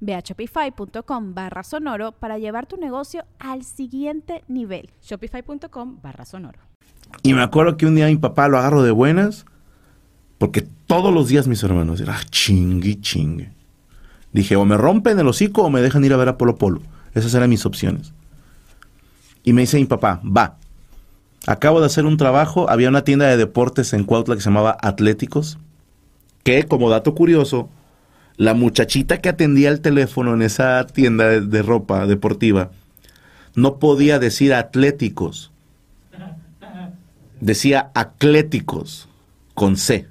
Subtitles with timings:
[0.00, 4.90] Ve a shopify.com barra sonoro para llevar tu negocio al siguiente nivel.
[5.02, 6.58] Shopify.com barra sonoro.
[7.22, 9.46] Y me acuerdo que un día mi papá lo agarro de buenas,
[10.38, 13.52] porque todos los días mis hermanos eran chingue, chingue.
[14.32, 16.80] Dije, o me rompen el hocico o me dejan ir a ver a Polo Polo.
[17.14, 18.12] Esas eran mis opciones.
[19.42, 20.56] Y me dice mi papá, va.
[21.46, 24.76] Acabo de hacer un trabajo, había una tienda de deportes en Cuautla que se llamaba
[24.82, 25.58] Atléticos,
[26.42, 27.70] que como dato curioso,
[28.38, 32.70] la muchachita que atendía el teléfono en esa tienda de, ropa deportiva
[33.54, 35.50] no podía decir atléticos.
[37.40, 39.08] Decía atléticos
[39.54, 40.06] con C.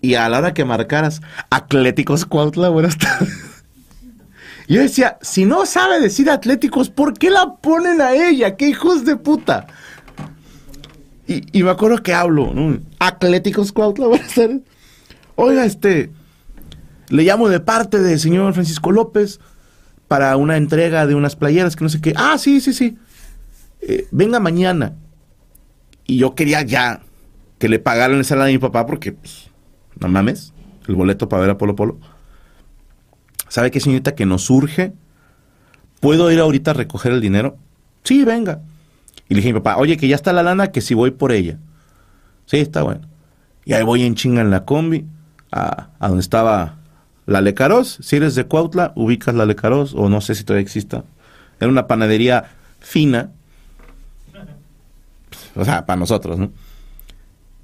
[0.00, 3.32] Y a la hora que marcaras, Atléticos Cuautla, buenas tardes.
[4.66, 8.56] Yo decía, si no sabe decir atléticos, ¿por qué la ponen a ella?
[8.56, 9.68] ¡Qué hijos de puta!
[11.28, 12.80] Y, me acuerdo que hablo, ¿no?
[12.98, 14.62] Atléticos Cuautla, buenas tardes.
[15.36, 16.10] Oiga, este,
[17.12, 19.38] le llamo de parte del señor Francisco López
[20.08, 22.14] para una entrega de unas playeras que no sé qué.
[22.16, 22.96] Ah, sí, sí, sí.
[23.82, 24.94] Eh, venga mañana.
[26.06, 27.02] Y yo quería ya
[27.58, 29.50] que le pagaran esa lana a mi papá porque, pues,
[30.00, 30.54] no mames,
[30.88, 31.98] el boleto para ver a Polo Polo.
[33.48, 34.14] ¿Sabe qué, señorita?
[34.14, 34.94] Que nos surge.
[36.00, 37.58] ¿Puedo ir ahorita a recoger el dinero?
[38.04, 38.62] Sí, venga.
[39.28, 41.10] Y le dije a mi papá, oye, que ya está la lana, que si voy
[41.10, 41.58] por ella.
[42.46, 43.06] Sí, está bueno.
[43.66, 45.04] Y ahí voy en chinga en la combi,
[45.50, 46.78] a, a donde estaba
[47.26, 51.04] la Lecaros, si eres de Cuautla, ubicas la Lecaros, o no sé si todavía exista.
[51.60, 52.50] Era una panadería
[52.80, 53.30] fina.
[55.54, 56.50] O sea, para nosotros, ¿no?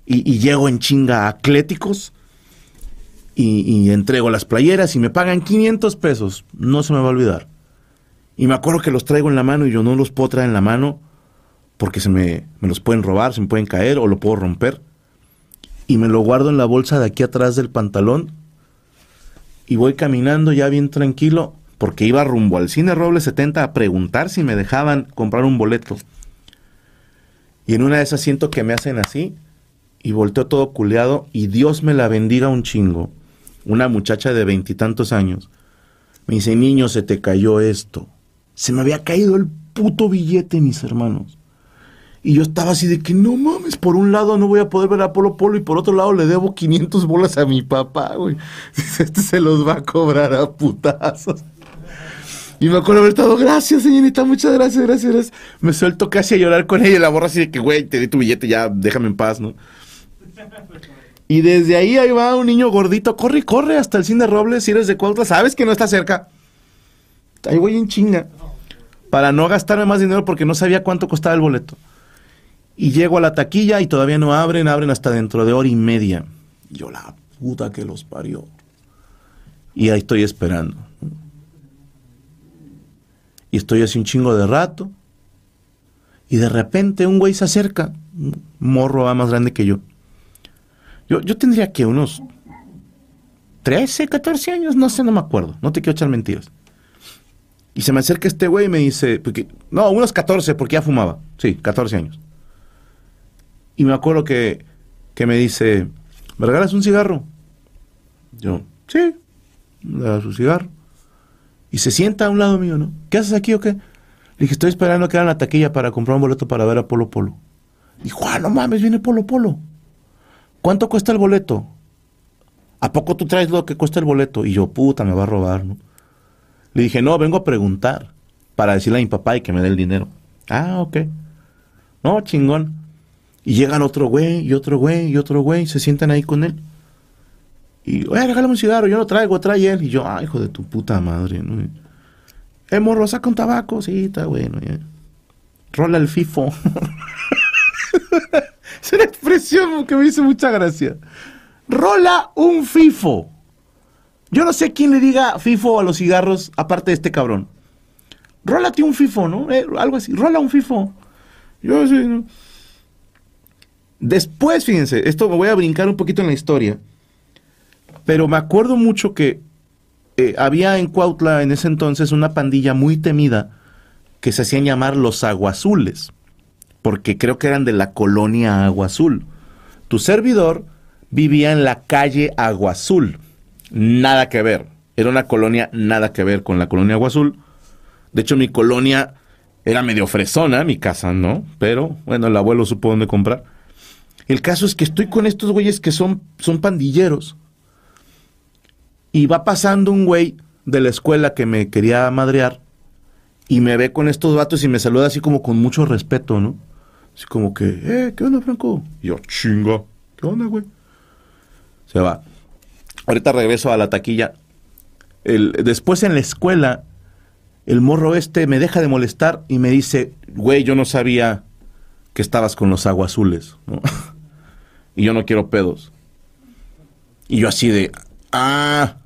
[0.07, 2.15] Y, llego en chinga a Atléticos
[3.35, 6.45] y, y, entrego las playeras y me pagan 500 pesos.
[6.57, 7.49] No se me va a olvidar.
[8.35, 10.49] Y me acuerdo que los traigo en la mano y yo no los puedo traer
[10.49, 11.01] en la mano
[11.77, 14.81] porque se me, me los pueden robar, se me pueden caer o lo puedo romper.
[15.87, 18.38] Y me lo guardo en la bolsa de aquí atrás del pantalón
[19.69, 24.31] y voy caminando ya bien tranquilo porque iba rumbo al cine Roble 70 a preguntar
[24.31, 25.97] si me dejaban comprar un boleto.
[27.67, 29.37] Y en una de esas siento que me hacen así
[30.03, 33.12] y volteo todo culeado y Dios me la bendiga un chingo.
[33.65, 35.51] Una muchacha de veintitantos años.
[36.27, 38.09] Me dice, niño, se te cayó esto.
[38.55, 41.38] Se me había caído el puto billete, mis hermanos.
[42.28, 44.91] Y yo estaba así de que no mames, por un lado no voy a poder
[44.91, 48.16] ver a Polo Polo y por otro lado le debo 500 bolas a mi papá,
[48.16, 48.37] güey.
[48.99, 51.43] Este se los va a cobrar a putazos.
[52.61, 55.38] Y me acuerdo haber estado, gracias señorita, muchas gracias, gracias, gracias.
[55.62, 57.99] Me suelto casi a llorar con ella y la borra así de que, güey, te
[57.99, 59.55] di tu billete, ya déjame en paz, ¿no?
[61.28, 64.72] Y desde ahí ahí va un niño gordito, corre corre hasta el cine Robles, si
[64.72, 66.28] eres de Cuautla, sabes que no está cerca.
[67.49, 68.27] Ahí voy en chinga.
[69.09, 71.78] Para no gastarme más dinero porque no sabía cuánto costaba el boleto.
[72.81, 75.75] Y llego a la taquilla y todavía no abren, abren hasta dentro de hora y
[75.75, 76.25] media.
[76.71, 78.44] yo la puta que los parió.
[79.75, 80.77] Y ahí estoy esperando.
[83.50, 84.93] Y estoy así un chingo de rato.
[86.28, 89.81] Y de repente un güey se acerca, un morro más grande que yo.
[91.09, 92.22] Yo, yo tendría que unos
[93.65, 96.49] 13, 14 años, no sé, no me acuerdo, no te quiero echar mentiras.
[97.75, 100.83] Y se me acerca este güey y me dice, porque, no, unos 14 porque ya
[100.83, 102.21] fumaba, sí, 14 años.
[103.78, 104.64] Y me acuerdo que,
[105.25, 105.87] me dice,
[106.37, 107.23] ¿me regalas un cigarro?
[108.32, 109.14] Yo, sí,
[109.82, 110.67] me da su cigarro.
[111.70, 112.91] Y se sienta a un lado mío, ¿no?
[113.08, 113.75] ¿Qué haces aquí o qué?
[113.75, 113.81] Le
[114.37, 117.08] dije, estoy esperando que hagan la taquilla para comprar un boleto para ver a Polo
[117.08, 117.37] Polo.
[118.03, 119.61] Dijo, ah, no mames, viene Polo Polo.
[120.61, 121.64] ¿Cuánto cuesta el boleto?
[122.81, 124.44] ¿A poco tú traes lo que cuesta el boleto?
[124.44, 125.76] Y yo, puta, me va a robar, ¿no?
[126.75, 128.12] Le dije, no, vengo a preguntar
[128.56, 130.08] para decirle a mi papá y que me dé el dinero.
[130.49, 130.97] Ah, ok.
[132.03, 132.78] No, chingón.
[133.44, 136.61] Y llegan otro güey, y otro güey, y otro güey, se sientan ahí con él.
[137.85, 139.82] Y, oye, regálame un cigarro, yo lo traigo, trae él.
[139.82, 141.67] Y yo, ay, hijo de tu puta madre, ¿no?
[142.70, 144.79] Eh, morro, saca un tabaco, sí, está bueno, ya.
[145.73, 146.46] Rola el FIFO.
[148.82, 150.99] es una expresión que me hizo mucha gracia.
[151.69, 153.31] Rola un FIFO.
[154.31, 157.49] Yo no sé quién le diga FIFO a los cigarros, aparte de este cabrón.
[158.44, 159.50] Rólate un FIFO, ¿no?
[159.50, 160.12] Eh, algo así.
[160.12, 160.93] Rola un FIFO.
[161.62, 162.25] Yo sí, ¿no?
[164.00, 166.79] Después, fíjense, esto me voy a brincar un poquito en la historia.
[168.05, 169.41] Pero me acuerdo mucho que
[170.17, 173.50] eh, había en Cuautla en ese entonces una pandilla muy temida
[174.21, 176.12] que se hacían llamar los aguazules,
[176.83, 179.27] porque creo que eran de la colonia Agua Azul.
[179.89, 180.65] Tu servidor
[181.11, 183.19] vivía en la calle Agua Azul.
[183.71, 184.67] Nada que ver.
[184.97, 187.39] Era una colonia nada que ver con la colonia Agua Azul.
[188.12, 189.15] De hecho, mi colonia
[189.65, 191.44] era medio fresona, mi casa, ¿no?
[191.59, 193.44] Pero, bueno, el abuelo supo dónde comprar.
[194.29, 197.37] El caso es que estoy con estos güeyes que son, son pandilleros.
[199.11, 200.37] Y va pasando un güey
[200.67, 202.61] de la escuela que me quería madrear
[203.49, 206.57] y me ve con estos vatos y me saluda así como con mucho respeto, ¿no?
[207.17, 208.85] Así como que, eh, ¿qué onda, Franco?
[209.01, 209.83] Y yo, chinga,
[210.17, 210.65] ¿qué onda, güey?
[211.87, 212.23] Se va.
[213.07, 214.35] Ahorita regreso a la taquilla.
[215.25, 216.85] Después en la escuela,
[217.65, 221.45] el morro este me deja de molestar y me dice, güey, yo no sabía
[222.13, 223.81] que estabas con los aguas azules, ¿no?
[224.99, 225.93] y yo no quiero pedos.
[227.29, 227.93] Y yo así de,
[228.33, 228.97] ah.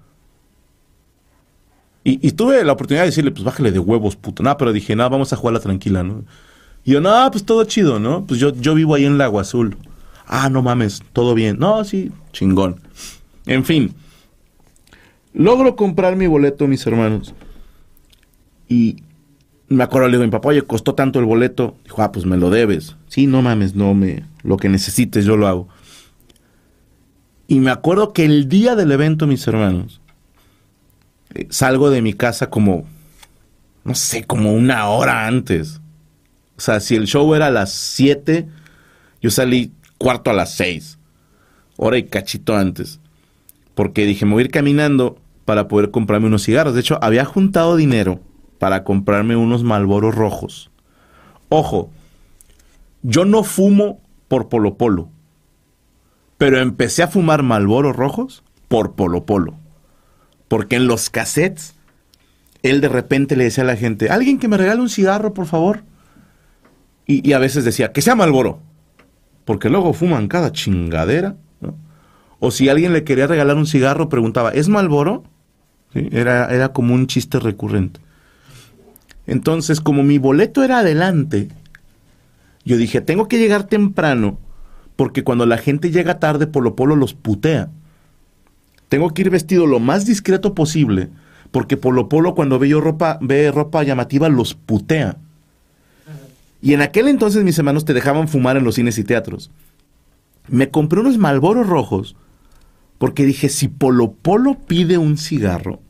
[2.02, 4.42] Y, tuve la oportunidad de decirle, pues bájale de huevos, puto.
[4.42, 6.24] No, pero dije, no, vamos a jugarla tranquila, ¿no?
[6.82, 8.26] Y yo, no, pues todo chido, ¿no?
[8.26, 9.76] Pues yo, yo vivo ahí en el Agua Azul.
[10.26, 11.58] Ah, no mames, todo bien.
[11.58, 12.80] No, sí, chingón.
[13.44, 13.94] En fin.
[15.34, 17.34] Logro comprar mi boleto, mis hermanos.
[18.66, 18.96] Y
[19.68, 21.76] me acuerdo, le digo a mi papá, oye, costó tanto el boleto.
[21.84, 22.96] Dijo, ah, pues me lo debes.
[23.08, 24.24] Sí, no mames, no me.
[24.42, 25.68] Lo que necesites, yo lo hago.
[27.52, 30.00] Y me acuerdo que el día del evento, mis hermanos,
[31.34, 32.86] eh, salgo de mi casa como,
[33.84, 35.78] no sé, como una hora antes.
[36.56, 38.48] O sea, si el show era a las 7,
[39.20, 40.98] yo salí cuarto a las 6.
[41.76, 43.00] Hora y cachito antes.
[43.74, 46.72] Porque dije, me voy a ir caminando para poder comprarme unos cigarros.
[46.72, 48.18] De hecho, había juntado dinero
[48.58, 50.70] para comprarme unos malboros rojos.
[51.50, 51.90] Ojo,
[53.02, 55.10] yo no fumo por Polo Polo,
[56.38, 59.54] pero empecé a fumar malboros rojos por Polo Polo.
[60.48, 61.74] Porque en los cassettes,
[62.62, 65.46] él de repente le decía a la gente, alguien que me regale un cigarro, por
[65.46, 65.84] favor.
[67.06, 68.60] Y, a veces decía, que sea Malboro.
[69.44, 71.36] Porque luego fuman cada chingadera.
[72.38, 75.24] O si alguien le quería regalar un cigarro, preguntaba, ¿es Malboro?
[75.94, 78.00] Era, era como un chiste recurrente.
[79.26, 81.48] Entonces, como mi boleto era adelante,
[82.64, 84.38] yo dije, tengo que llegar temprano,
[85.02, 87.70] porque cuando la gente llega tarde, Polo Polo los putea.
[88.88, 91.08] Tengo que ir vestido lo más discreto posible,
[91.50, 95.16] porque Polo Polo cuando ve, ropa, ve ropa llamativa los putea.
[96.60, 99.50] Y en aquel entonces mis hermanos te dejaban fumar en los cines y teatros.
[100.46, 102.14] Me compré unos malboros rojos
[102.98, 105.80] porque dije, si Polo Polo pide un cigarro,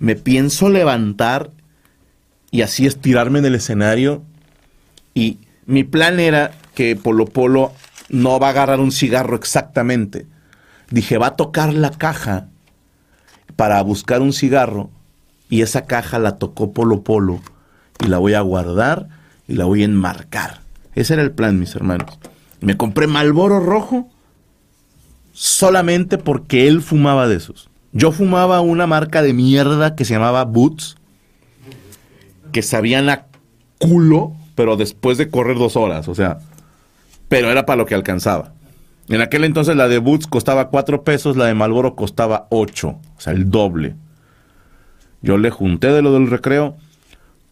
[0.00, 1.52] me pienso levantar
[2.50, 4.24] y así estirarme en el escenario.
[5.14, 7.74] Y mi plan era que Polo Polo
[8.08, 10.26] no va a agarrar un cigarro exactamente,
[10.90, 12.48] dije, va a tocar la caja
[13.56, 14.90] para buscar un cigarro
[15.48, 17.40] y esa caja la tocó Polo Polo
[18.04, 19.08] y la voy a guardar
[19.46, 20.60] y la voy a enmarcar.
[20.94, 22.18] Ese era el plan, mis hermanos.
[22.60, 24.08] Me compré Malboro rojo
[25.32, 27.70] solamente porque él fumaba de esos.
[27.92, 30.96] Yo fumaba una marca de mierda que se llamaba Boots,
[32.52, 33.26] que sabían a
[33.78, 36.40] culo, pero después de correr dos horas, o sea,
[37.28, 38.52] pero era para lo que alcanzaba.
[39.08, 43.20] En aquel entonces la de Boots costaba cuatro pesos, la de Malboro costaba ocho, o
[43.20, 43.94] sea, el doble.
[45.22, 46.76] Yo le junté de lo del recreo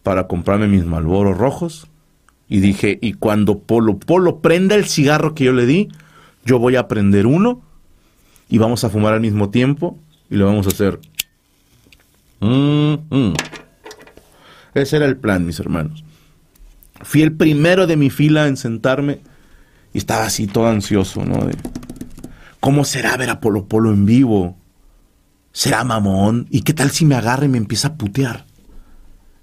[0.03, 1.87] para comprarme mis Malboros rojos
[2.47, 5.89] y dije, y cuando Polo Polo prenda el cigarro que yo le di,
[6.45, 7.61] yo voy a prender uno
[8.49, 9.97] y vamos a fumar al mismo tiempo
[10.29, 10.99] y lo vamos a hacer.
[14.73, 16.03] Ese era el plan, mis hermanos.
[17.01, 19.19] Fui el primero de mi fila en sentarme
[19.93, 21.39] y estaba así todo ansioso, ¿no?
[22.59, 24.57] ¿Cómo será ver a Polo Polo en vivo?
[25.51, 26.47] ¿Será mamón?
[26.49, 28.45] ¿Y qué tal si me agarra y me empieza a putear?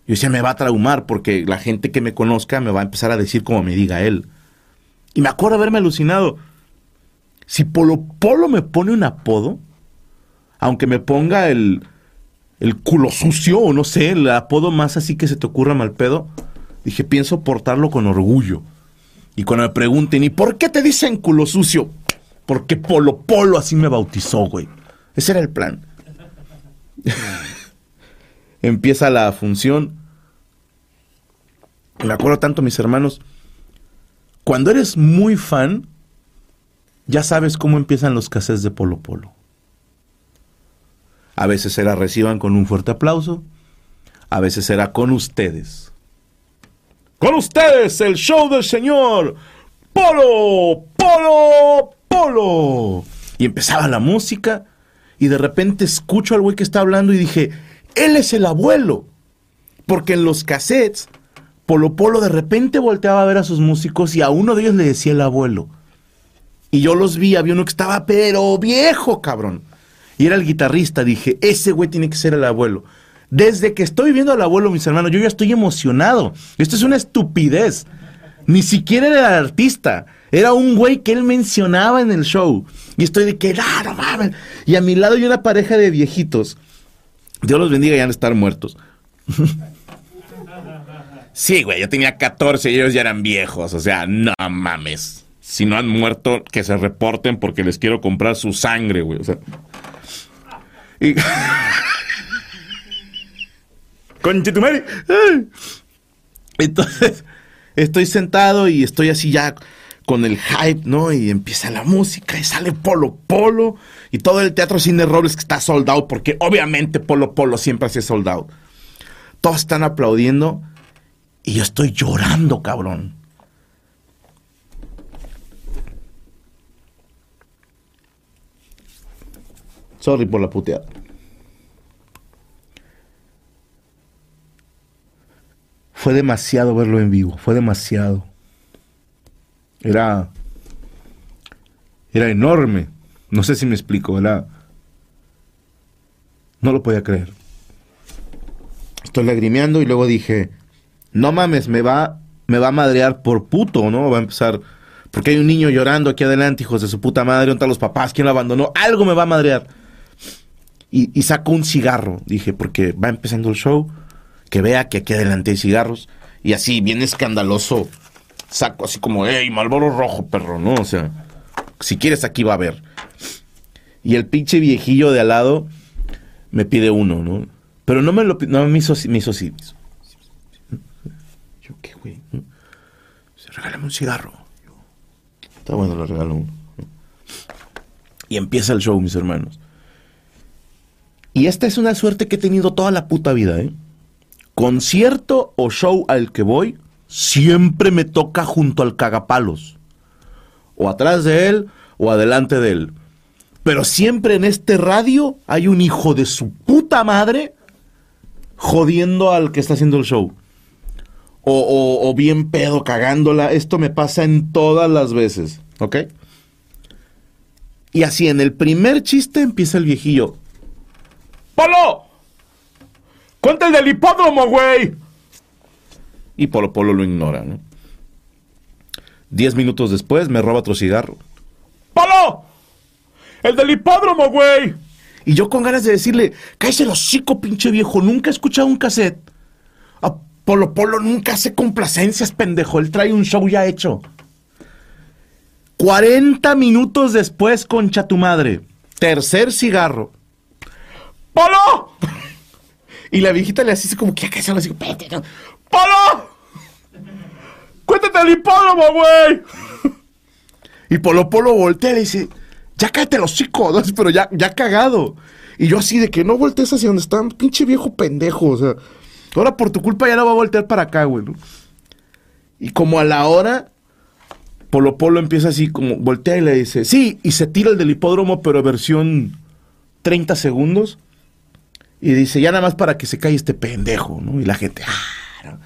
[0.06, 2.84] Yo decía, me va a traumar porque la gente que me conozca me va a
[2.84, 4.26] empezar a decir como me diga él.
[5.14, 6.36] Y me acuerdo haberme alucinado.
[7.46, 9.58] Si Polo Polo me pone un apodo,
[10.58, 11.86] aunque me ponga el,
[12.60, 15.92] el culo sucio o no sé, el apodo más así que se te ocurra mal
[15.92, 16.28] pedo,
[16.84, 18.62] dije, pienso portarlo con orgullo.
[19.36, 21.90] Y cuando me pregunten, ¿y por qué te dicen culo sucio?
[22.46, 24.68] Porque Polo Polo así me bautizó, güey.
[25.16, 25.84] Ese era el plan.
[28.62, 29.98] Empieza la función.
[32.04, 33.20] Me acuerdo tanto, mis hermanos.
[34.44, 35.86] cuando eres muy fan,
[37.06, 39.32] ya sabes cómo empiezan los cassettes de Polo Polo.
[41.36, 43.42] A veces se la reciban con un fuerte aplauso,
[44.30, 45.93] a veces será con ustedes.
[47.18, 49.36] Con ustedes, el show del señor
[49.92, 53.04] Polo, Polo, Polo.
[53.38, 54.64] Y empezaba la música
[55.18, 57.50] y de repente escucho al güey que está hablando y dije,
[57.94, 59.06] él es el abuelo.
[59.86, 61.08] Porque en los cassettes,
[61.66, 64.74] Polo Polo de repente volteaba a ver a sus músicos y a uno de ellos
[64.74, 65.68] le decía el abuelo.
[66.70, 69.62] Y yo los vi, había uno que estaba pero viejo, cabrón.
[70.18, 72.84] Y era el guitarrista, dije, ese güey tiene que ser el abuelo.
[73.34, 76.34] Desde que estoy viendo al abuelo, mis hermanos, yo ya estoy emocionado.
[76.56, 77.84] Esto es una estupidez.
[78.46, 80.06] Ni siquiera era el artista.
[80.30, 82.64] Era un güey que él mencionaba en el show.
[82.96, 84.36] Y estoy de que, no, mames.
[84.66, 86.58] Y a mi lado hay una pareja de viejitos.
[87.42, 88.76] Dios los bendiga, ya han estar muertos.
[91.32, 93.74] sí, güey, yo tenía 14 y ellos ya eran viejos.
[93.74, 95.24] O sea, no mames.
[95.40, 99.18] Si no han muerto, que se reporten porque les quiero comprar su sangre, güey.
[99.18, 99.38] O sea.
[101.00, 101.16] Y...
[104.24, 104.82] Conchetumari.
[106.56, 107.24] Entonces,
[107.76, 109.54] estoy sentado y estoy así ya
[110.06, 111.12] con el hype, ¿no?
[111.12, 113.76] Y empieza la música y sale Polo Polo
[114.10, 118.00] y todo el teatro Cine Robles que está soldado porque obviamente Polo Polo siempre hace
[118.00, 118.48] soldado.
[119.42, 120.62] Todos están aplaudiendo
[121.42, 123.16] y yo estoy llorando, cabrón.
[130.00, 130.93] Sorry por la puteada.
[136.04, 138.26] Fue demasiado verlo en vivo, fue demasiado.
[139.80, 140.28] Era.
[142.12, 142.88] Era enorme.
[143.30, 144.46] No sé si me explico, era.
[146.60, 147.32] No lo podía creer.
[149.02, 150.50] Estoy lagrimeando y luego dije,
[151.12, 154.10] no mames, me va, me va a madrear por puto, ¿no?
[154.10, 154.60] Va a empezar.
[155.10, 157.78] Porque hay un niño llorando aquí adelante, hijos de su puta madre, ¿dónde están los
[157.78, 158.12] papás?
[158.12, 158.72] ¿Quién lo abandonó?
[158.74, 159.68] Algo me va a madrear.
[160.90, 163.90] Y, y saco un cigarro, dije, porque va empezando el show
[164.54, 166.08] que vea que aquí adelante hay cigarros.
[166.44, 167.88] Y así, bien escandaloso,
[168.48, 170.74] saco así como, hey, Malboro rojo, perro, ¿no?
[170.74, 171.10] O sea,
[171.80, 172.80] si quieres aquí va a haber.
[174.04, 175.66] Y el pinche viejillo de al lado
[176.52, 177.48] me pide uno, ¿no?
[177.84, 179.52] Pero no me lo no me hizo, me hizo así.
[181.60, 182.20] Yo, ¿qué, güey?
[183.34, 184.34] Se regálame un cigarro.
[185.58, 186.52] Está bueno, le regalo uno.
[188.28, 189.58] Y empieza el show, mis hermanos.
[191.32, 193.72] Y esta es una suerte que he tenido toda la puta vida, ¿eh?
[194.54, 199.76] Concierto o show al que voy, siempre me toca junto al cagapalos.
[200.76, 201.68] O atrás de él
[201.98, 202.92] o adelante de él.
[203.62, 207.54] Pero siempre en este radio hay un hijo de su puta madre
[208.56, 210.32] jodiendo al que está haciendo el show.
[211.46, 213.52] O, bien pedo, cagándola.
[213.52, 215.96] Esto me pasa en todas las veces, ¿ok?
[217.92, 220.36] Y así, en el primer chiste empieza el viejillo.
[221.54, 222.04] ¡Polo!
[223.44, 224.94] ¡Cuenta el del hipódromo, güey!
[226.34, 227.58] Y Polo Polo lo ignora, ¿no?
[229.28, 231.18] Diez minutos después me roba otro cigarro.
[231.92, 232.46] ¡Polo!
[233.42, 234.74] ¡El del hipódromo, güey!
[235.26, 238.78] Y yo con ganas de decirle, cállese el hocico, pinche viejo, nunca he escuchado un
[238.78, 239.18] cassette.
[240.46, 244.00] Polo Polo nunca hace complacencias, pendejo, él trae un show ya hecho.
[245.76, 248.62] 40 minutos después, concha tu madre.
[248.98, 250.12] Tercer cigarro.
[251.34, 251.92] ¡Polo!
[253.14, 255.22] Y la viejita le hace como que casi así, vete, ¿no?
[255.70, 256.30] ¡Polo!
[257.84, 259.40] ¡Cuéntate el hipódromo, güey!
[260.90, 262.28] Y Polo Polo voltea y le dice,
[262.76, 265.14] ya cállate los chicos, pero ya, ya cagado.
[265.58, 268.74] Y yo así de que no voltees hacia donde están, pinche viejo pendejo, o sea,
[269.36, 271.24] ahora por tu culpa ya no va a voltear para acá, güey.
[271.24, 271.34] ¿no?
[272.58, 273.70] Y como a la hora,
[274.70, 277.90] Polo Polo empieza así como, voltea y le dice, sí, y se tira el del
[277.90, 279.38] hipódromo, pero versión
[280.02, 280.98] 30 segundos.
[282.04, 284.38] Y dice, ya nada más para que se calle este pendejo, ¿no?
[284.38, 285.56] Y la gente, ah,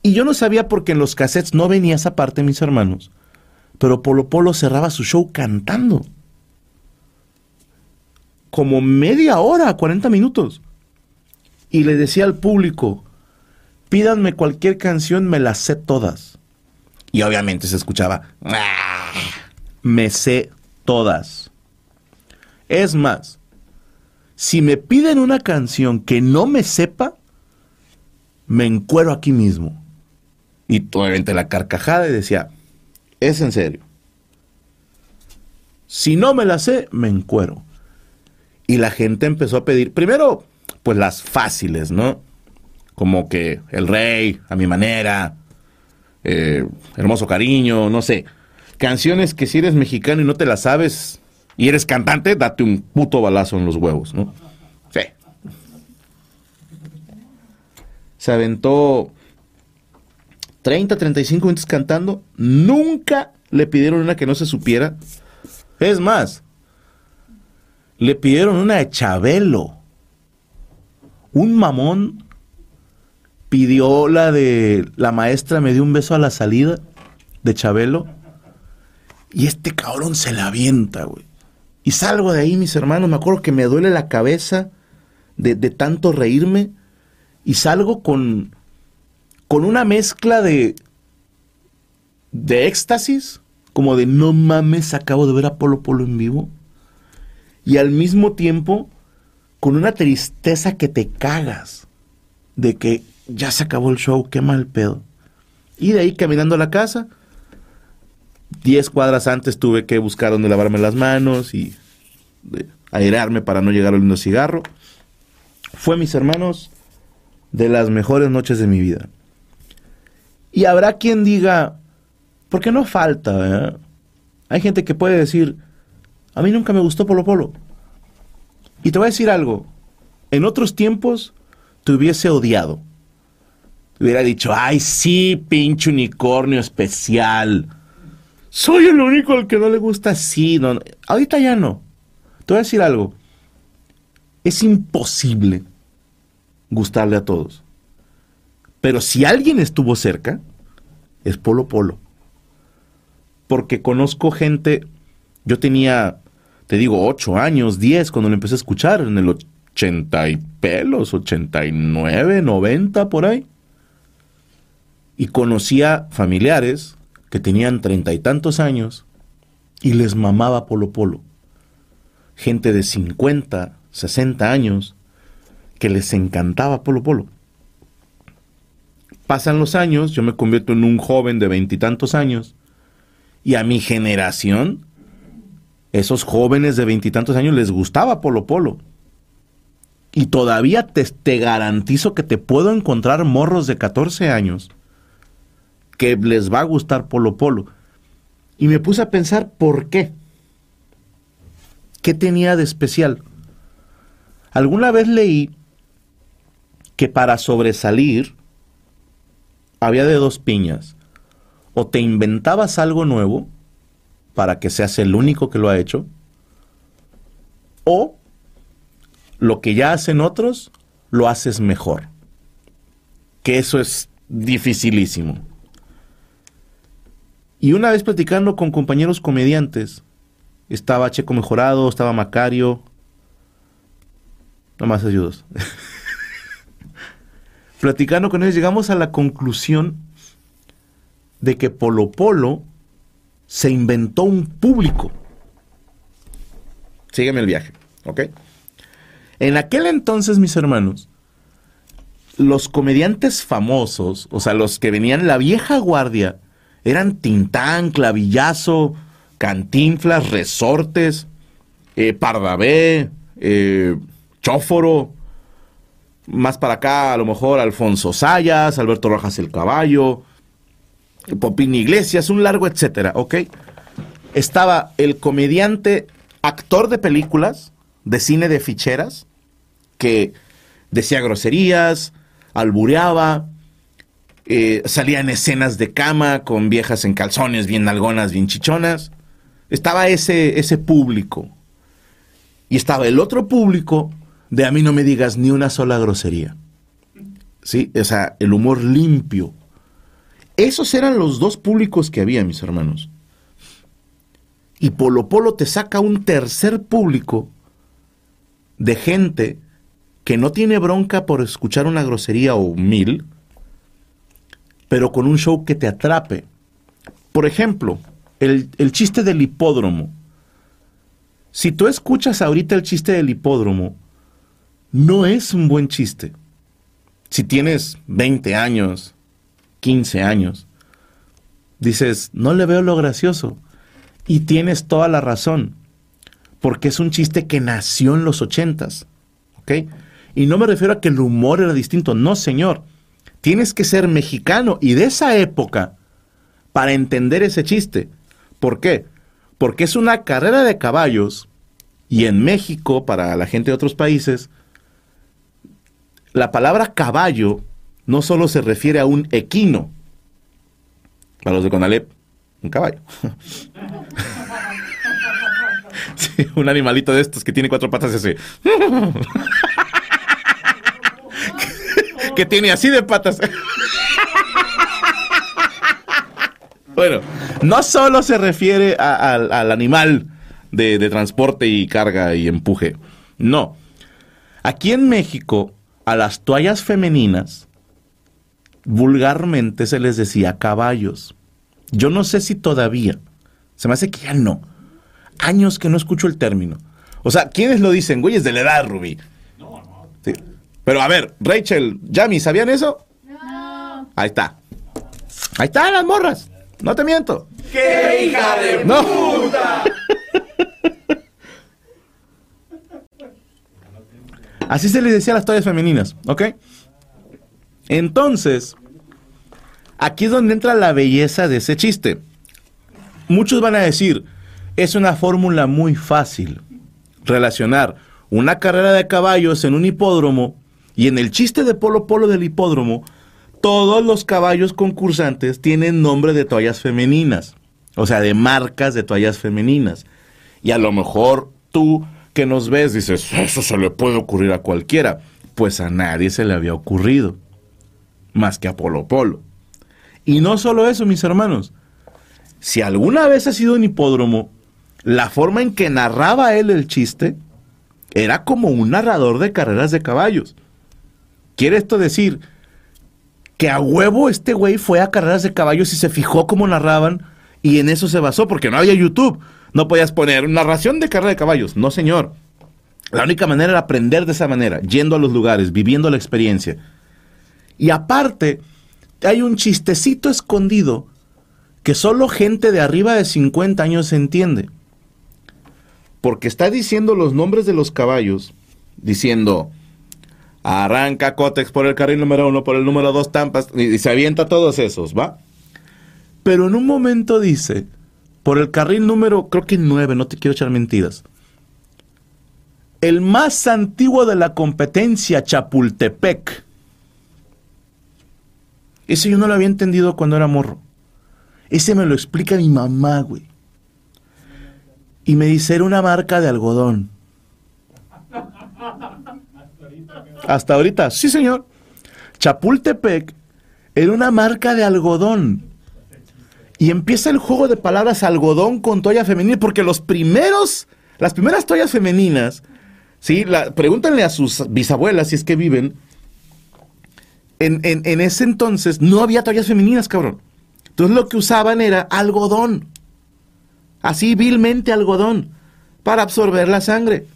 [0.00, 3.10] Y yo no sabía porque en los cassettes no venía esa parte, mis hermanos.
[3.78, 6.06] Pero Polo Polo cerraba su show cantando.
[8.50, 10.62] Como media hora, 40 minutos.
[11.68, 13.02] Y le decía al público,
[13.88, 16.38] pídanme cualquier canción, me las sé todas.
[17.10, 19.10] Y obviamente se escuchaba, ah,
[19.82, 20.52] me sé
[20.84, 21.50] todas.
[22.68, 23.39] Es más,
[24.40, 27.14] si me piden una canción que no me sepa,
[28.46, 29.84] me encuero aquí mismo.
[30.66, 32.48] Y obviamente la carcajada y decía,
[33.20, 33.80] es en serio.
[35.86, 37.62] Si no me la sé, me encuero.
[38.66, 40.46] Y la gente empezó a pedir, primero,
[40.82, 42.22] pues las fáciles, ¿no?
[42.94, 45.34] Como que el rey, a mi manera,
[46.24, 46.66] eh,
[46.96, 48.24] Hermoso Cariño, no sé.
[48.78, 51.20] Canciones que si eres mexicano y no te las sabes
[51.60, 54.32] y eres cantante, date un puto balazo en los huevos, ¿no?
[54.88, 55.00] Sí.
[58.16, 59.12] Se aventó
[60.62, 62.22] 30, 35 minutos cantando.
[62.38, 64.96] Nunca le pidieron una que no se supiera.
[65.78, 66.42] Es más,
[67.98, 69.76] le pidieron una de Chabelo.
[71.34, 72.24] Un mamón
[73.50, 76.78] pidió la de la maestra me dio un beso a la salida
[77.42, 78.06] de Chabelo.
[79.30, 81.28] Y este cabrón se la avienta, güey.
[81.82, 83.08] Y salgo de ahí, mis hermanos.
[83.08, 84.70] Me acuerdo que me duele la cabeza
[85.36, 86.70] de, de tanto reírme.
[87.44, 88.54] Y salgo con,
[89.48, 90.74] con una mezcla de,
[92.32, 93.40] de éxtasis,
[93.72, 96.48] como de no mames, acabo de ver a Polo Polo en vivo.
[97.64, 98.88] Y al mismo tiempo,
[99.58, 101.86] con una tristeza que te cagas
[102.56, 105.02] de que ya se acabó el show, qué mal pedo.
[105.78, 107.08] Y de ahí caminando a la casa,
[108.62, 111.74] diez cuadras antes tuve que buscar dónde lavarme las manos y
[112.90, 114.62] airearme para no llegar oliendo cigarro.
[115.74, 116.70] Fue, mis hermanos,
[117.52, 119.08] de las mejores noches de mi vida.
[120.52, 121.76] Y habrá quien diga,
[122.48, 123.76] porque no falta, ¿eh?
[124.48, 125.56] Hay gente que puede decir,
[126.34, 127.52] a mí nunca me gustó Polo Polo.
[128.82, 129.66] Y te voy a decir algo,
[130.32, 131.34] en otros tiempos
[131.84, 132.80] te hubiese odiado.
[133.96, 137.68] Te hubiera dicho, ay, sí, pinche unicornio especial.
[138.50, 140.58] Soy el único al que no le gusta así.
[140.58, 141.82] No, ahorita ya no.
[142.44, 143.14] Te voy a decir algo.
[144.42, 145.62] Es imposible
[146.68, 147.62] gustarle a todos.
[148.80, 150.40] Pero si alguien estuvo cerca,
[151.24, 151.98] es Polo Polo.
[153.46, 154.84] Porque conozco gente,
[155.44, 156.18] yo tenía,
[156.66, 161.14] te digo, 8 años, 10 cuando lo empecé a escuchar, en el 80 y pelos,
[161.14, 163.46] 89, 90 por ahí.
[165.16, 166.96] Y conocía familiares
[167.30, 169.06] que tenían treinta y tantos años
[169.80, 171.22] y les mamaba Polo Polo.
[172.34, 174.96] Gente de 50, 60 años
[175.78, 177.26] que les encantaba Polo Polo.
[179.26, 182.56] Pasan los años, yo me convierto en un joven de veintitantos años
[183.44, 184.84] y a mi generación,
[185.92, 188.78] esos jóvenes de veintitantos años les gustaba Polo Polo.
[190.12, 194.70] Y todavía te, te, garantizo que te puedo encontrar morros de 14 años
[196.00, 197.66] que les va a gustar Polo Polo.
[198.56, 200.14] Y me puse a pensar, ¿por qué?
[202.00, 203.22] ¿Qué tenía de especial?
[204.50, 205.50] Alguna vez leí
[206.96, 208.34] que para sobresalir
[209.78, 210.96] había de dos piñas.
[211.74, 213.46] O te inventabas algo nuevo
[214.32, 216.06] para que seas el único que lo ha hecho,
[217.84, 218.16] o
[219.38, 220.72] lo que ya hacen otros,
[221.10, 222.08] lo haces mejor.
[223.42, 225.49] Que eso es dificilísimo.
[227.60, 230.02] Y una vez platicando con compañeros comediantes,
[230.70, 232.82] estaba Checo Mejorado, estaba Macario,
[234.78, 235.44] no más ayudos.
[237.80, 239.96] platicando con ellos llegamos a la conclusión
[241.40, 242.62] de que Polo Polo
[243.46, 245.12] se inventó un público.
[247.12, 247.72] Sígueme el viaje,
[248.04, 248.22] ¿ok?
[249.38, 251.10] En aquel entonces, mis hermanos,
[252.38, 256.38] los comediantes famosos, o sea, los que venían la vieja guardia,
[256.84, 258.94] eran Tintán, Clavillazo,
[259.38, 261.26] Cantinflas, Resortes,
[261.96, 263.96] eh, Pardavé, eh,
[264.42, 265.12] Chóforo,
[266.26, 270.22] más para acá, a lo mejor Alfonso Sayas, Alberto Rojas el Caballo,
[271.38, 273.36] Popín Iglesias, un largo etcétera, ¿ok?
[274.34, 276.06] Estaba el comediante,
[276.42, 277.72] actor de películas,
[278.04, 279.26] de cine de ficheras,
[279.98, 280.32] que
[280.90, 282.12] decía groserías,
[282.54, 283.46] albureaba,
[284.52, 289.12] eh, salía en escenas de cama con viejas en calzones, bien nalgonas, bien chichonas.
[289.68, 291.48] Estaba ese, ese público.
[292.68, 294.10] Y estaba el otro público
[294.50, 296.56] de a mí no me digas ni una sola grosería.
[297.62, 297.92] ¿Sí?
[297.94, 299.54] O sea, el humor limpio.
[300.56, 303.08] Esos eran los dos públicos que había, mis hermanos.
[304.80, 307.48] Y Polo Polo te saca un tercer público
[308.78, 309.58] de gente
[310.24, 313.26] que no tiene bronca por escuchar una grosería o mil,
[314.90, 316.44] pero con un show que te atrape.
[317.30, 318.00] Por ejemplo,
[318.40, 320.12] el, el chiste del hipódromo.
[321.52, 323.94] Si tú escuchas ahorita el chiste del hipódromo,
[324.90, 326.32] no es un buen chiste.
[327.28, 329.14] Si tienes 20 años,
[329.78, 330.66] 15 años,
[331.78, 333.56] dices, no le veo lo gracioso.
[334.26, 335.76] Y tienes toda la razón,
[336.58, 339.06] porque es un chiste que nació en los ochentas,
[339.58, 339.72] ¿ok?
[340.34, 342.82] Y no me refiero a que el humor era distinto, no señor.
[343.40, 345.96] Tienes que ser mexicano y de esa época
[346.72, 348.08] para entender ese chiste.
[348.58, 349.06] ¿Por qué?
[349.58, 351.48] Porque es una carrera de caballos
[352.08, 354.50] y en México, para la gente de otros países,
[356.32, 357.60] la palabra caballo
[358.06, 359.90] no solo se refiere a un equino,
[361.42, 362.10] para los de Conalep,
[362.62, 363.00] un caballo.
[366.54, 368.36] Un animalito de estos que tiene cuatro patas ese.
[372.40, 373.38] Que tiene así de patas.
[376.94, 377.20] bueno,
[377.60, 380.26] no solo se refiere al animal
[380.72, 382.96] de, de transporte y carga y empuje.
[383.36, 383.76] No.
[384.62, 385.74] Aquí en México,
[386.06, 387.68] a las toallas femeninas,
[388.86, 391.34] vulgarmente se les decía caballos.
[391.90, 393.18] Yo no sé si todavía.
[393.76, 394.62] Se me hace que ya no.
[395.38, 396.78] Años que no escucho el término.
[397.22, 398.22] O sea, ¿quiénes lo dicen?
[398.22, 399.18] Güeyes de la edad, Rubí.
[399.58, 400.06] No, no.
[400.24, 400.32] Sí.
[400.84, 403.06] Pero a ver, Rachel, Yami, ¿sabían eso?
[403.24, 404.10] No.
[404.16, 404.56] Ahí está.
[405.58, 406.50] Ahí están las morras.
[406.82, 407.48] No te miento.
[407.70, 409.02] ¡Qué hija de No.
[409.04, 409.84] puta!
[414.68, 416.42] Así se les decía a las toallas femeninas, ¿ok?
[417.88, 418.76] Entonces,
[419.98, 422.20] aquí es donde entra la belleza de ese chiste.
[423.28, 424.24] Muchos van a decir,
[424.76, 426.60] es una fórmula muy fácil
[427.24, 427.96] relacionar
[428.30, 430.59] una carrera de caballos en un hipódromo
[430.96, 433.04] y en el chiste de Polo Polo del hipódromo,
[433.60, 437.56] todos los caballos concursantes tienen nombre de toallas femeninas,
[437.96, 440.06] o sea, de marcas de toallas femeninas.
[440.62, 444.60] Y a lo mejor tú que nos ves dices, eso se le puede ocurrir a
[444.60, 445.20] cualquiera.
[445.54, 447.36] Pues a nadie se le había ocurrido,
[448.32, 449.40] más que a Polo Polo.
[450.24, 451.72] Y no solo eso, mis hermanos.
[452.60, 454.50] Si alguna vez has sido un hipódromo,
[455.02, 457.36] la forma en que narraba él el chiste
[458.12, 460.56] era como un narrador de carreras de caballos.
[461.60, 462.40] Quiere esto decir
[463.58, 467.26] que a huevo este güey fue a carreras de caballos y se fijó cómo narraban
[467.60, 469.38] y en eso se basó, porque no había YouTube.
[469.74, 471.76] No podías poner narración de carrera de caballos.
[471.76, 472.32] No, señor.
[473.12, 476.78] La única manera era aprender de esa manera, yendo a los lugares, viviendo la experiencia.
[477.76, 478.62] Y aparte,
[479.22, 481.08] hay un chistecito escondido
[481.82, 484.70] que solo gente de arriba de 50 años entiende.
[486.22, 488.54] Porque está diciendo los nombres de los caballos,
[488.96, 489.70] diciendo,
[490.62, 494.46] arranca Cotex por el carril número uno, por el número dos Tampas, y, se avienta
[494.46, 495.38] todos esos, ¿va?
[496.42, 497.86] Pero en un momento dice,
[498.42, 501.24] por el carril número, creo que 9, no te quiero echar mentiras.
[503.00, 506.64] El más antiguo de la competencia, Chapultepec.
[509.06, 510.78] Ese yo no lo había entendido cuando era morro.
[511.70, 513.44] Ese me lo explica mi mamá, güey.
[515.24, 517.10] Y me dice, era una marca de algodón.
[520.46, 521.66] Hasta ahorita, sí señor.
[522.38, 523.34] Chapultepec
[523.94, 525.64] era una marca de algodón.
[526.78, 531.66] Y empieza el juego de palabras algodón con toalla femenina, porque los primeros, las primeras
[531.66, 532.62] toallas femeninas,
[533.18, 533.44] ¿sí?
[533.44, 535.94] La, pregúntenle a sus bisabuelas si es que viven.
[537.58, 540.40] En, en, en ese entonces no había toallas femeninas, cabrón.
[540.88, 542.86] Entonces lo que usaban era algodón.
[544.00, 545.50] Así vilmente algodón.
[546.02, 547.26] Para absorber la sangre.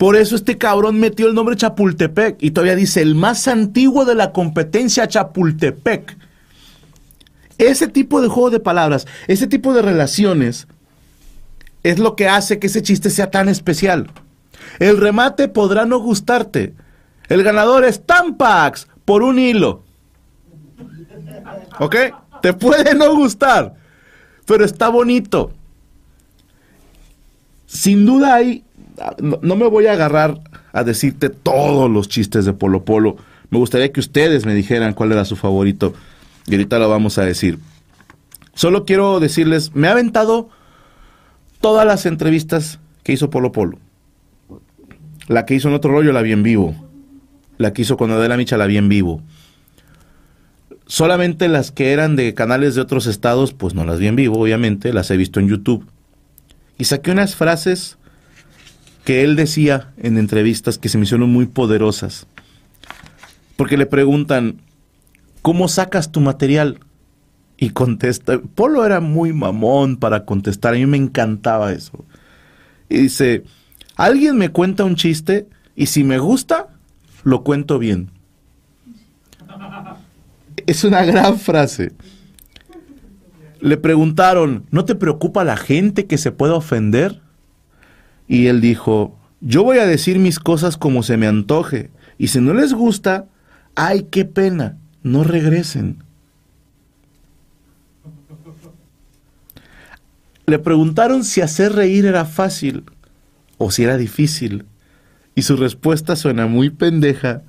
[0.00, 2.42] Por eso este cabrón metió el nombre Chapultepec.
[2.42, 6.16] Y todavía dice, el más antiguo de la competencia Chapultepec.
[7.58, 10.68] Ese tipo de juego de palabras, ese tipo de relaciones,
[11.82, 14.10] es lo que hace que ese chiste sea tan especial.
[14.78, 16.72] El remate podrá no gustarte.
[17.28, 19.82] El ganador es Tampax por un hilo.
[21.78, 21.96] ¿Ok?
[22.40, 23.74] Te puede no gustar,
[24.46, 25.52] pero está bonito.
[27.66, 28.64] Sin duda hay,
[29.20, 30.40] no, me voy a agarrar
[30.72, 33.16] a decirte todos los chistes de Polo Polo.
[33.50, 35.94] Me gustaría que ustedes me dijeran cuál era su favorito.
[36.46, 37.58] Y ahorita lo vamos a decir.
[38.54, 40.48] Solo quiero decirles, me ha aventado
[41.60, 43.78] todas las entrevistas que hizo Polo Polo.
[45.28, 46.74] La que hizo en otro rollo la vi en vivo.
[47.56, 49.22] La que hizo con Adela Micha la vi en vivo.
[50.86, 54.40] Solamente las que eran de canales de otros estados, pues no las vi en vivo,
[54.40, 55.86] obviamente, las he visto en YouTube.
[56.78, 57.96] Y saqué unas frases
[59.10, 62.28] que él decía en entrevistas que se me hicieron muy poderosas.
[63.56, 64.60] Porque le preguntan,
[65.42, 66.78] ¿cómo sacas tu material?
[67.56, 72.04] Y contesta, Polo era muy mamón para contestar, a mí me encantaba eso.
[72.88, 73.42] Y dice,
[73.96, 76.68] alguien me cuenta un chiste y si me gusta,
[77.24, 78.12] lo cuento bien.
[80.68, 81.90] Es una gran frase.
[83.58, 87.20] Le preguntaron, ¿no te preocupa la gente que se pueda ofender?
[88.30, 91.90] Y él dijo, yo voy a decir mis cosas como se me antoje.
[92.16, 93.26] Y si no les gusta,
[93.74, 96.04] ay, qué pena, no regresen.
[100.46, 102.84] le preguntaron si hacer reír era fácil
[103.56, 104.64] o si era difícil.
[105.34, 107.42] Y su respuesta suena muy pendeja,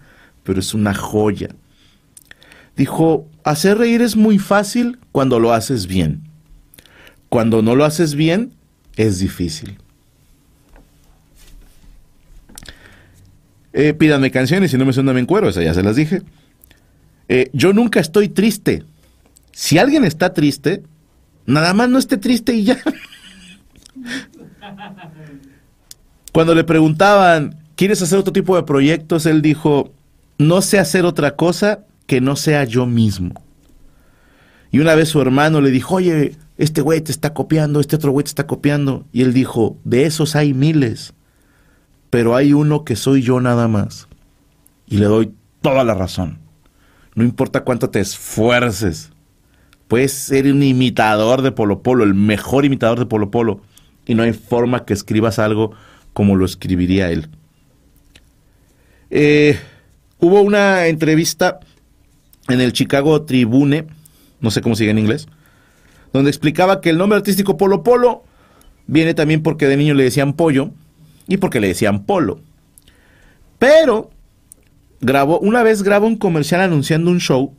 [0.44, 1.50] pero es una joya.
[2.76, 6.22] Dijo, hacer reír es muy fácil cuando lo haces bien.
[7.28, 8.54] Cuando no lo haces bien,
[8.96, 9.78] es difícil.
[13.74, 16.22] Eh, pídanme canciones y no me suenan en cuero, esa ya se las dije.
[17.30, 18.84] Eh, yo nunca estoy triste.
[19.54, 20.84] Si alguien está triste,
[21.46, 22.78] nada más no esté triste y ya.
[26.34, 29.26] Cuando le preguntaban, ¿quieres hacer otro tipo de proyectos?
[29.26, 29.94] Él dijo,
[30.38, 33.34] no sé hacer otra cosa que no sea yo mismo.
[34.72, 38.12] Y una vez su hermano le dijo, oye, este güey te está copiando, este otro
[38.12, 39.06] güey te está copiando.
[39.12, 41.14] Y él dijo, de esos hay miles,
[42.12, 44.08] pero hay uno que soy yo nada más.
[44.86, 46.38] Y le doy toda la razón.
[47.16, 49.12] No importa cuánto te esfuerces.
[49.88, 53.62] Puedes ser un imitador de Polo Polo, el mejor imitador de Polo Polo.
[54.06, 55.72] Y no hay forma que escribas algo
[56.14, 57.30] como lo escribiría él.
[59.10, 59.58] Eh,
[60.20, 61.60] hubo una entrevista
[62.50, 63.88] en el Chicago Tribune,
[64.42, 65.28] no sé cómo sigue en inglés,
[66.12, 68.24] donde explicaba que el nombre artístico Polo Polo
[68.88, 70.72] viene también porque de niño le decían pollo
[71.32, 72.42] y porque le decían polo.
[73.58, 74.10] Pero
[75.00, 77.54] grabó, una vez grabó un comercial anunciando un show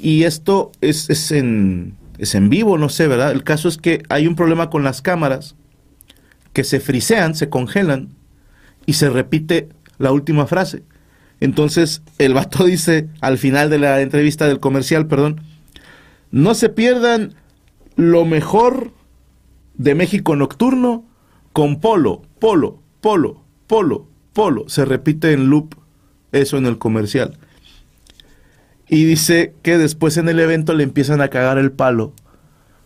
[0.00, 3.32] y esto es, es, en, es en vivo, no sé, ¿verdad?
[3.32, 5.56] El caso es que hay un problema con las cámaras
[6.52, 8.10] que se frisean, se congelan
[8.86, 10.84] y se repite la última frase.
[11.40, 15.40] Entonces el vato dice al final de la entrevista del comercial, perdón,
[16.30, 17.34] no se pierdan
[17.96, 18.92] lo mejor
[19.76, 21.04] de México Nocturno
[21.54, 24.64] con Polo, Polo, Polo, Polo, Polo.
[24.68, 25.76] Se repite en loop
[26.32, 27.38] eso en el comercial.
[28.88, 32.12] Y dice que después en el evento le empiezan a cagar el palo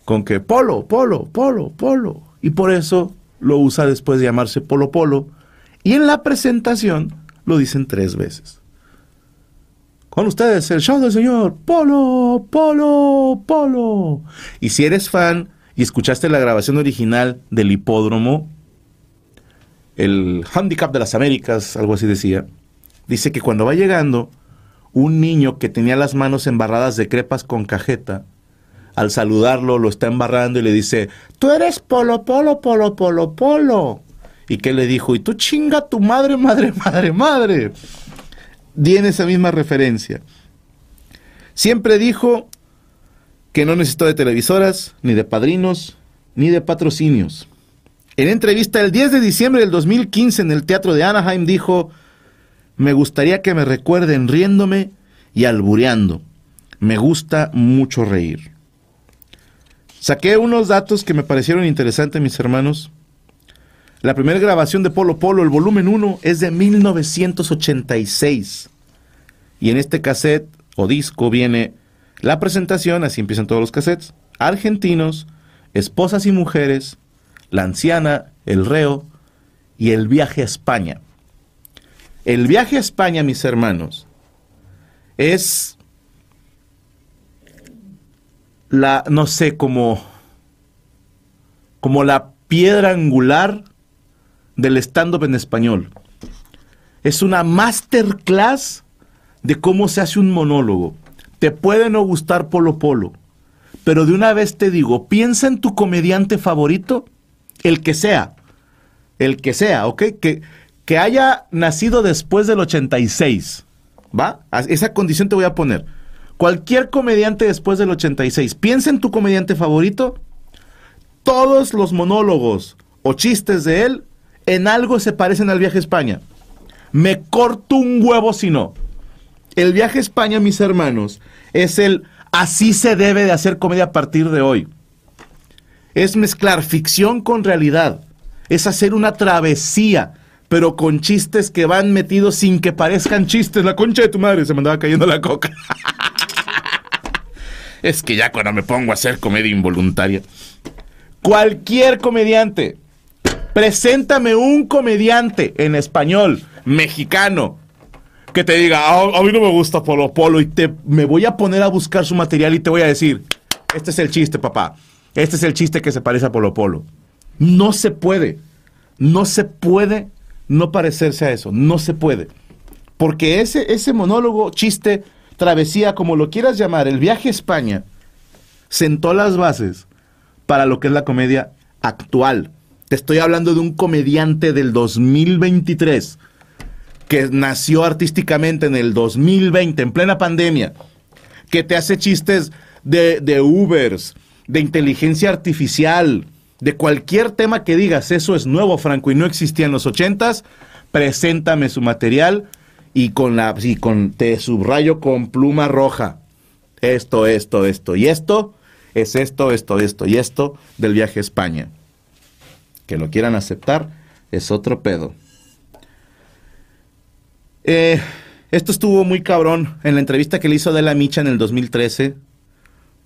[0.04, 2.22] con que Polo, Polo, Polo, Polo.
[2.42, 5.28] Y por eso lo usa después de llamarse Polo Polo.
[5.82, 7.14] Y en la presentación
[7.46, 8.60] lo dicen tres veces.
[10.10, 14.20] Con ustedes, el show del señor Polo, Polo, Polo.
[14.60, 18.46] Y si eres fan y escuchaste la grabación original del hipódromo,
[19.98, 22.46] el Handicap de las Américas, algo así decía,
[23.08, 24.30] dice que cuando va llegando,
[24.92, 28.24] un niño que tenía las manos embarradas de crepas con cajeta,
[28.94, 31.08] al saludarlo lo está embarrando y le dice,
[31.38, 34.02] tú eres Polo, Polo, Polo, Polo, Polo.
[34.48, 35.14] ¿Y qué le dijo?
[35.14, 37.72] Y tú chinga tu madre, madre, madre, madre.
[38.80, 40.22] Tiene esa misma referencia.
[41.54, 42.48] Siempre dijo
[43.52, 45.96] que no necesitó de televisoras, ni de padrinos,
[46.36, 47.48] ni de patrocinios.
[48.18, 51.92] En entrevista el 10 de diciembre del 2015 en el Teatro de Anaheim dijo,
[52.76, 54.90] me gustaría que me recuerden riéndome
[55.34, 56.20] y albureando.
[56.80, 58.50] Me gusta mucho reír.
[60.00, 62.90] Saqué unos datos que me parecieron interesantes, mis hermanos.
[64.00, 68.68] La primera grabación de Polo Polo, el volumen 1, es de 1986.
[69.60, 71.72] Y en este cassette o disco viene
[72.20, 75.28] la presentación, así empiezan todos los cassettes, argentinos,
[75.72, 76.98] esposas y mujeres,
[77.50, 79.04] la anciana, el reo
[79.76, 81.00] y el viaje a España.
[82.24, 84.06] El viaje a España, mis hermanos,
[85.16, 85.78] es
[88.68, 90.04] la, no sé, como,
[92.04, 93.64] la piedra angular
[94.56, 95.90] del stand-up en español.
[97.02, 98.84] Es una masterclass
[99.42, 100.94] de cómo se hace un monólogo.
[101.38, 103.12] Te puede no gustar Polo Polo,
[103.84, 107.06] pero de una vez te digo, piensa en tu comediante favorito,
[107.62, 108.36] el que sea,
[109.18, 110.02] el que sea, ¿ok?
[110.20, 110.42] Que,
[110.84, 113.66] que haya nacido después del 86,
[114.18, 114.40] ¿va?
[114.68, 115.84] Esa condición te voy a poner.
[116.36, 120.14] Cualquier comediante después del 86, piensa en tu comediante favorito,
[121.24, 124.04] todos los monólogos o chistes de él
[124.46, 126.20] en algo se parecen al viaje a España.
[126.92, 128.72] Me corto un huevo si no.
[129.56, 131.20] El viaje a España, mis hermanos,
[131.52, 134.68] es el así se debe de hacer comedia a partir de hoy.
[135.98, 138.02] Es mezclar ficción con realidad.
[138.48, 140.12] Es hacer una travesía,
[140.48, 143.64] pero con chistes que van metidos sin que parezcan chistes.
[143.64, 145.50] La concha de tu madre se me andaba cayendo la coca.
[147.82, 150.22] es que ya cuando me pongo a hacer comedia involuntaria.
[151.20, 152.76] Cualquier comediante.
[153.52, 157.58] Preséntame un comediante en español, mexicano,
[158.32, 161.24] que te diga, "Ah, a mí no me gusta Polo Polo y te, me voy
[161.24, 163.24] a poner a buscar su material y te voy a decir,
[163.74, 164.76] este es el chiste, papá.
[165.14, 166.84] Este es el chiste que se parece a Polo Polo.
[167.38, 168.38] No se puede.
[168.98, 170.08] No se puede
[170.48, 171.52] no parecerse a eso.
[171.52, 172.28] No se puede.
[172.96, 175.04] Porque ese, ese monólogo, chiste,
[175.36, 177.84] travesía, como lo quieras llamar, el viaje a España,
[178.68, 179.86] sentó las bases
[180.46, 182.50] para lo que es la comedia actual.
[182.88, 186.18] Te estoy hablando de un comediante del 2023
[187.06, 190.74] que nació artísticamente en el 2020, en plena pandemia,
[191.50, 194.14] que te hace chistes de, de Ubers,
[194.48, 196.26] de inteligencia artificial,
[196.60, 200.44] de cualquier tema que digas, eso es nuevo, Franco, y no existía en los ochentas,
[200.90, 202.48] preséntame su material
[202.94, 206.18] y con la, y con, te subrayo con pluma roja.
[206.80, 208.54] Esto, esto, esto y esto
[208.94, 211.68] es esto, esto, esto y esto del viaje a España.
[212.86, 213.90] Que lo quieran aceptar
[214.32, 215.14] es otro pedo.
[217.64, 218.00] Eh,
[218.50, 219.76] esto estuvo muy cabrón.
[219.84, 222.16] En la entrevista que le hizo de la Micha en el 2013,